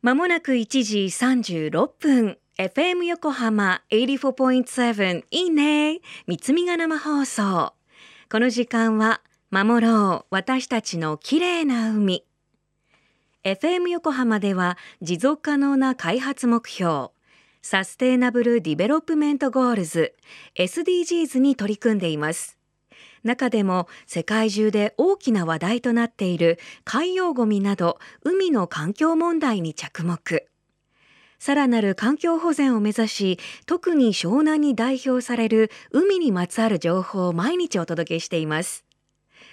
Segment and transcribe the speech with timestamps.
[0.00, 2.38] まもなく1時36分。
[2.56, 5.98] FM 横浜84.7いいね。
[6.28, 7.72] 三つみが生放送。
[8.30, 10.26] この時間は守ろう。
[10.30, 12.24] 私たちの綺麗な海。
[13.42, 17.08] FM 横浜では持続可能な開発目標。
[17.60, 20.14] Sustainable Development Goals。
[20.54, 22.57] SDGs に取り組んでいます。
[23.24, 30.48] 中でも世界中で大きな話題となっている海洋ごみなど海の環境問題に着目。
[31.38, 38.84] さらなる環境保全を目指し特に湘南に代表される海にまつわる情報を毎日お届けしています。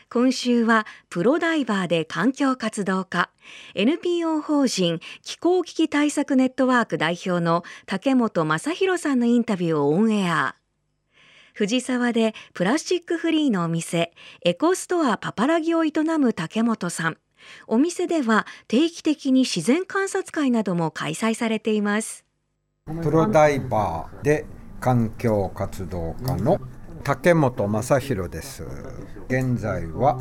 [0.09, 3.29] 今週はプロダイバーで環境活動家
[3.73, 10.55] NPO 法人気候危機対策ネットワーク代表の竹本正弘さんのインタビューをオンエア。
[11.55, 14.11] 藤沢でプラスチックフリーのお店
[14.43, 17.17] エコストアパパラギを営む竹本さん。
[17.65, 22.25] お店では定期的に自然観察会なども開催されています。
[23.01, 24.45] プロダイバーで
[24.81, 26.59] 環境活動家の
[27.05, 28.65] 竹本正弘です。
[29.29, 30.19] 現在は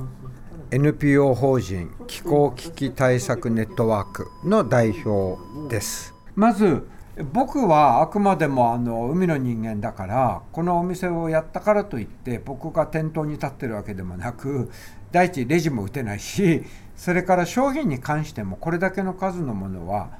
[0.71, 5.37] NPO 法人気候危機対策ネットワークの代表
[5.69, 6.15] です。
[6.37, 6.87] まず
[7.23, 14.69] 僕はあくまでもあの海の人間だからこのお店をやったからといって僕が店頭に立ってるわけでもなく
[15.13, 16.65] 第一レジも打てないし
[16.97, 20.11] それから商品に関してもこれだけの数のものは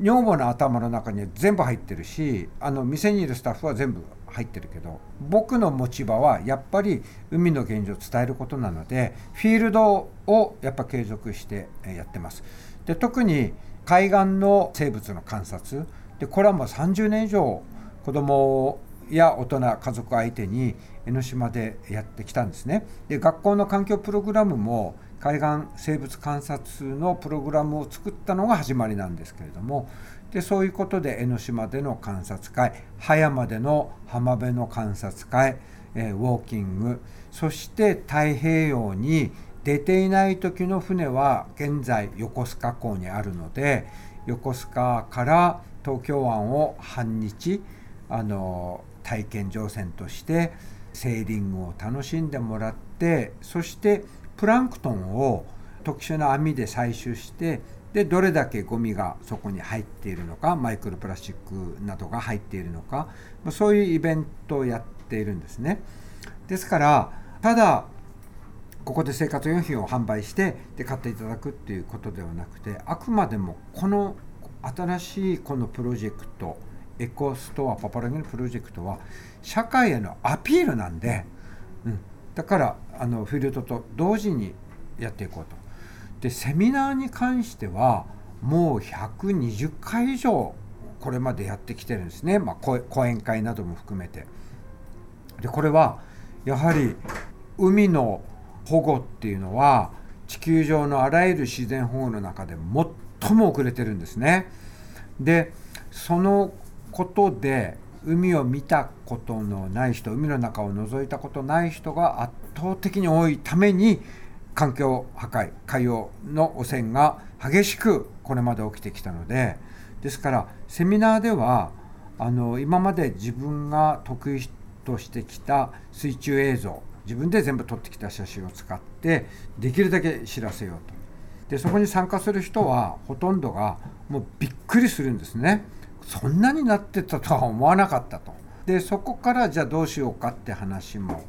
[0.00, 12.44] 女房の頭の中には全部入ってるしあの店にいるスタッフは全部入ってるけど僕の持ち場はやっぱり海の現状を伝えることなのでフィールドをやっぱ継続してやってます。
[12.86, 13.52] で特に
[13.84, 15.86] 海岸の生物の観察
[16.18, 17.62] でこれはもう30年以上
[18.04, 18.78] 子供
[19.10, 20.74] や大人家族相手に
[21.06, 22.86] 江ノ島でやってきたんですね。
[23.08, 29.88] で学校の環境プログラムも海岸生物観察のプログラムを作ったのが始まりなんですけれども
[30.32, 35.56] でそういうことで江ノ島での観察会葉山での浜辺の観察会、
[35.94, 37.00] ウォーキング
[37.30, 39.30] そして太平洋に
[39.62, 43.86] 出ていない時の船は現在横須賀港にあるので
[44.26, 47.62] 横須賀から東京湾を半日
[48.08, 50.52] あの体験乗船として
[50.92, 54.04] セーリングを楽しんでもらってそして
[54.36, 55.44] プランクトンを
[55.82, 57.60] 特殊な網で採取して
[57.92, 63.08] でどれだけゴミがそこに入っているのかマイクロプラスチックなどが入っているのか
[63.50, 65.80] そういうイベントをやっているんですね。
[66.48, 67.84] ですからただ
[68.84, 74.16] ここで生活用品を販売してで買っていただくっていうことではなくてあくまでもこの
[74.62, 76.58] 新しいこのプロジェクト
[76.98, 78.98] エコストアパパラギのプロジェクトは
[79.42, 81.24] 社会へのアピールなんで、
[81.84, 81.98] うん、
[82.34, 84.54] だからあのフィールドと同時に
[84.98, 85.56] やっていこうと。
[86.20, 88.06] でセミナーに関しては
[88.40, 90.54] もう120回以上
[91.00, 94.26] これまでやってきてるんですね、まあ、講演会なども含めて。
[95.40, 96.00] でこれは
[96.44, 96.96] やはり
[97.58, 98.22] 海の
[98.66, 99.92] 保護っていうのは
[100.26, 102.56] 地球上のあらゆる自然保護の中で
[103.20, 104.50] 最も遅れてるんですね。
[105.20, 105.52] で
[105.90, 106.52] その
[106.90, 114.00] ことで海を見たことのない人海の中を覗いたことない人が圧倒的に多いために
[114.54, 119.56] 環境破壊海洋の汚染が激しくこれまで起きてきたので
[120.02, 121.72] ですからセミナーでは
[122.18, 124.48] あの今まで自分が得意
[124.84, 129.26] としてきた水中映像自分で全部撮ってきた写真を使って
[129.58, 130.94] できるだけ知らせようと。
[131.48, 133.78] でそこに参加する人はほとんどが
[134.08, 135.64] もうびっくりするんですね。
[136.02, 138.34] そんなになってたとは思わなかったと。
[138.66, 141.24] でそこからじゃあどうしようかって話も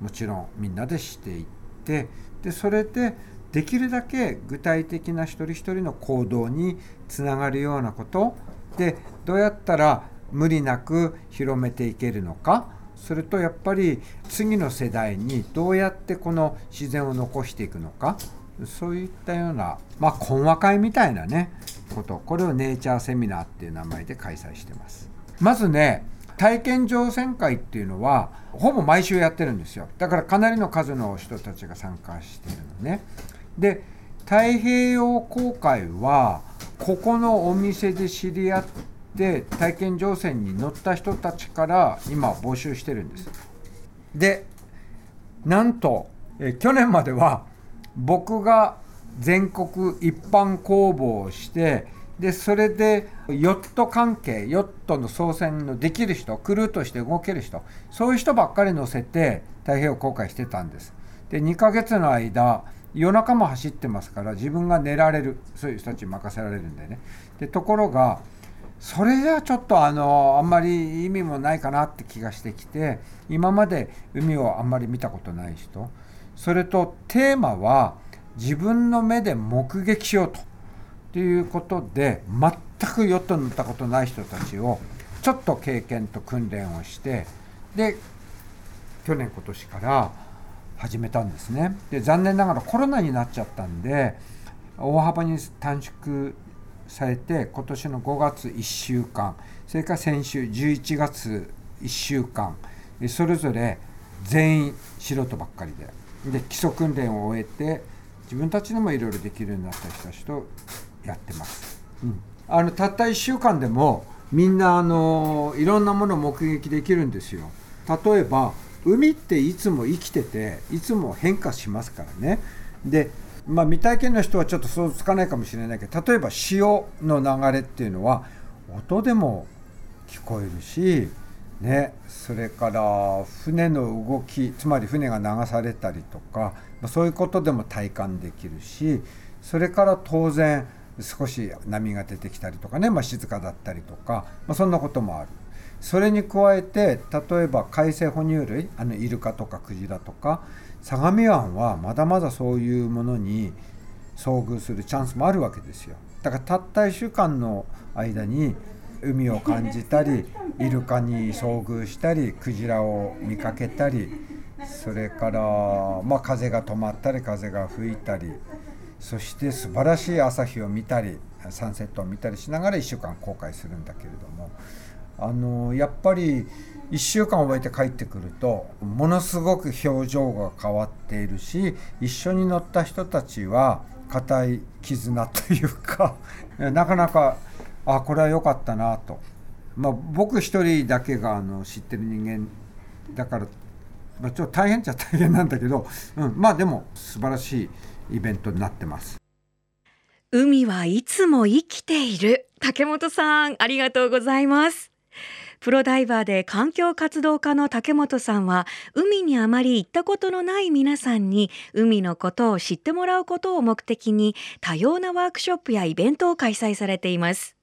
[0.00, 1.46] もちろんみんなでしていっ
[1.84, 2.08] て
[2.42, 3.16] でそれで
[3.52, 8.36] できるだけ具体的な一人一人の行動につながるようなこと。
[8.76, 10.02] でどうやったら
[10.32, 12.73] 無理なく広めていけるのか。
[12.96, 18.16] それとやっぱり次の世代にどうやってこの自然を残していくのか
[18.64, 21.52] そういったような、まあ、懇話会みたいなね
[21.94, 22.22] こと。
[22.24, 25.10] これをネイチャーセミナーっていう名前で開催してます。
[25.40, 29.88] まずね体験乗船会っていうのはほぼ毎週やってるんですよ。
[29.98, 33.02] だからかなりの数の人たちが参加してるのね。
[33.58, 33.82] で
[34.20, 36.42] 太平洋航海は
[36.78, 38.64] ここのお店で知り合っ
[39.14, 43.30] って体験乗船に乗った人たちから今募集してるんです。
[44.14, 44.44] で
[45.44, 46.08] なんと
[46.40, 47.46] え去年までは
[47.96, 48.76] 僕が
[49.20, 51.86] 全国一般公募をして
[52.18, 60.92] でそれでヨット関係ヨットの操船のできる人クルーとして動ける人そういう人ばっかり乗せて太平洋航海してたんです。
[61.30, 62.64] で2ヶ月の間
[62.94, 65.38] 夜中も走ってますから自分が寝られる。
[65.56, 66.98] そういう人たちに任せられるんでね。
[67.38, 68.20] でところが
[68.80, 72.98] それじゃちょっとあのあんまり意味もないかなって気がしてきて
[73.28, 75.90] 今まで海をあんまり見たことない人
[76.36, 77.94] それとテーマは
[78.36, 80.40] 自分の目で目撃しようと
[81.12, 84.80] ということで全くヨットに乗ったことない人たちを
[85.22, 87.26] ちょっと経験と訓練をして
[87.76, 87.96] で
[89.06, 90.10] 去年今年から
[90.76, 91.76] 始めたんですね。
[91.90, 94.14] で残念ながらコロナになっちゃったんで
[94.76, 96.34] 大幅に短縮
[96.88, 99.36] されて今年の5月1週間
[99.66, 101.50] それから先週11月
[101.82, 102.56] 1週間
[103.08, 103.78] それぞれ
[104.24, 105.88] 全員素人ばっかりで
[106.30, 107.82] で基礎訓練を終えて
[108.24, 110.46] 自分たちでもいろいろできるようになった人たちと
[111.04, 117.50] やってます、うん、あのたった1週間でもみんなあのいろんなものを目撃できるんですよ。
[118.04, 118.52] 例えば
[118.84, 122.40] 海っていつも生きてていつも変化しますからね。
[122.84, 123.10] で
[123.46, 128.24] まあ、未体験の人はちょっと想像つかないかもしれないけど例えば潮の流れっていうのは
[128.74, 129.46] 音でも
[130.08, 131.08] 聞こえるし、
[131.60, 139.02] ね、それから船の動きつまり船が流されたりとか、ま、そういうことでも体感できるし
[139.42, 140.66] それから当然
[141.00, 145.28] 少し波が出てきたりとかね、まあ、静かだったりとか、まあ、そんなこともある。
[145.84, 150.42] それに加えて例えば海生哺乳類あのイルカとかクジラとか
[150.80, 153.52] 相模湾はまだまだそういうものに
[154.16, 155.96] 遭遇するチャンスもあるわけですよ。
[156.22, 158.56] だからたった1週間の間に
[159.02, 160.24] 海を感じたり
[160.58, 164.08] イルカに遭遇したりクジラを見かけたり
[164.66, 165.40] それから、
[166.02, 168.32] まあ、風が止まったり風が吹いたり
[168.98, 171.18] そして素晴らしい朝日を見たり
[171.50, 174.50] サンセットを見たりしながら1週間航海するんだけれども
[175.18, 176.46] あのやっぱり
[176.90, 186.14] 1週間終えて帰ってくるとものすごく表情が変わっているし一緒に乗った人たちは固い絆というか
[186.58, 187.36] なかなか
[187.86, 189.20] あこれは良かったなと、
[189.76, 192.48] まあ、僕一人だけがあの知ってる人間
[193.14, 193.46] だから、
[194.20, 195.86] まあ、ちょっと大変っちゃ大変なんだけど、
[196.16, 197.68] うん、まあでも素晴らし
[198.10, 199.20] いイベントになってます。
[200.30, 202.46] 海はいつも生きている。
[202.60, 204.93] 竹本さんありがとうございます。
[205.60, 217.56] プロダイバーで環境活動家の竹本さんは海にあまり行ったことのない皆さんに海のことを知ってもらうことを目的に多様なワークショップやイベントを開催されています。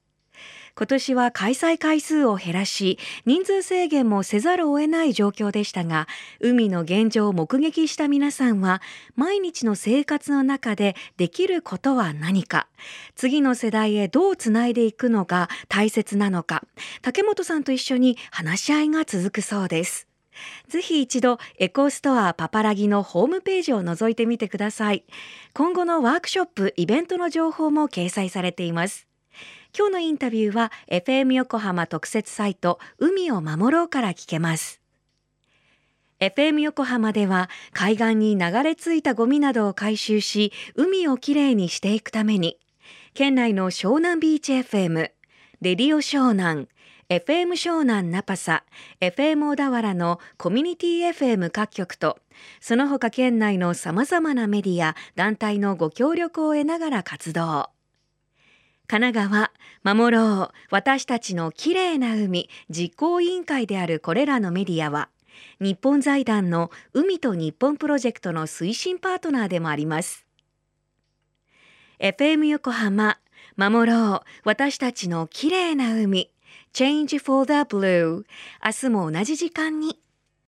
[0.74, 6.08] 今年は開催回数を減らし人数制限もせざるを得ない状況でしたが
[6.40, 8.80] 海の現状を目撃した皆さんは
[9.14, 12.68] 毎日の生活の中でできることは何か
[13.14, 16.64] 次の世代へどうつないでいくのが大切なのか
[17.02, 20.08] 竹本さんと一緒に話し合いが続くそうです。
[20.68, 25.04] ぜひ一度エコストアパパラギのホームページを覗いてみてください。
[25.52, 29.11] 今後のワークショップイベントの情報も掲載されています。
[29.74, 34.82] 今日のインタビューは FM 横浜特設サイト海を守ろうから聞けます。
[36.20, 42.58] FM 横浜では海岸に流れ着いたゴミなどを回収し海をきれいにしていくために
[43.14, 45.12] 県内の湘南ビーチ FM レ
[45.60, 46.68] ディオ湘南
[47.08, 48.64] FM 湘南ナパサ
[49.00, 52.18] FM 小田原のコミュニティ FM 各局と
[52.60, 57.70] その他県内のさまざまなメディア団体のご協力を得ながら活動。
[58.92, 59.50] 神奈川
[59.94, 65.08] 守ろう私たちのきれいな海実行委員会であるこれらのメディアは
[65.60, 70.26] 日本財団の海と日本プロジェクトの推進パートナーでもあります。
[72.00, 73.16] FM 横浜
[73.56, 76.30] 守ろう私たちのきれいな海
[76.74, 78.24] Change for the Blue
[78.62, 80.01] 明日も同じ時間に。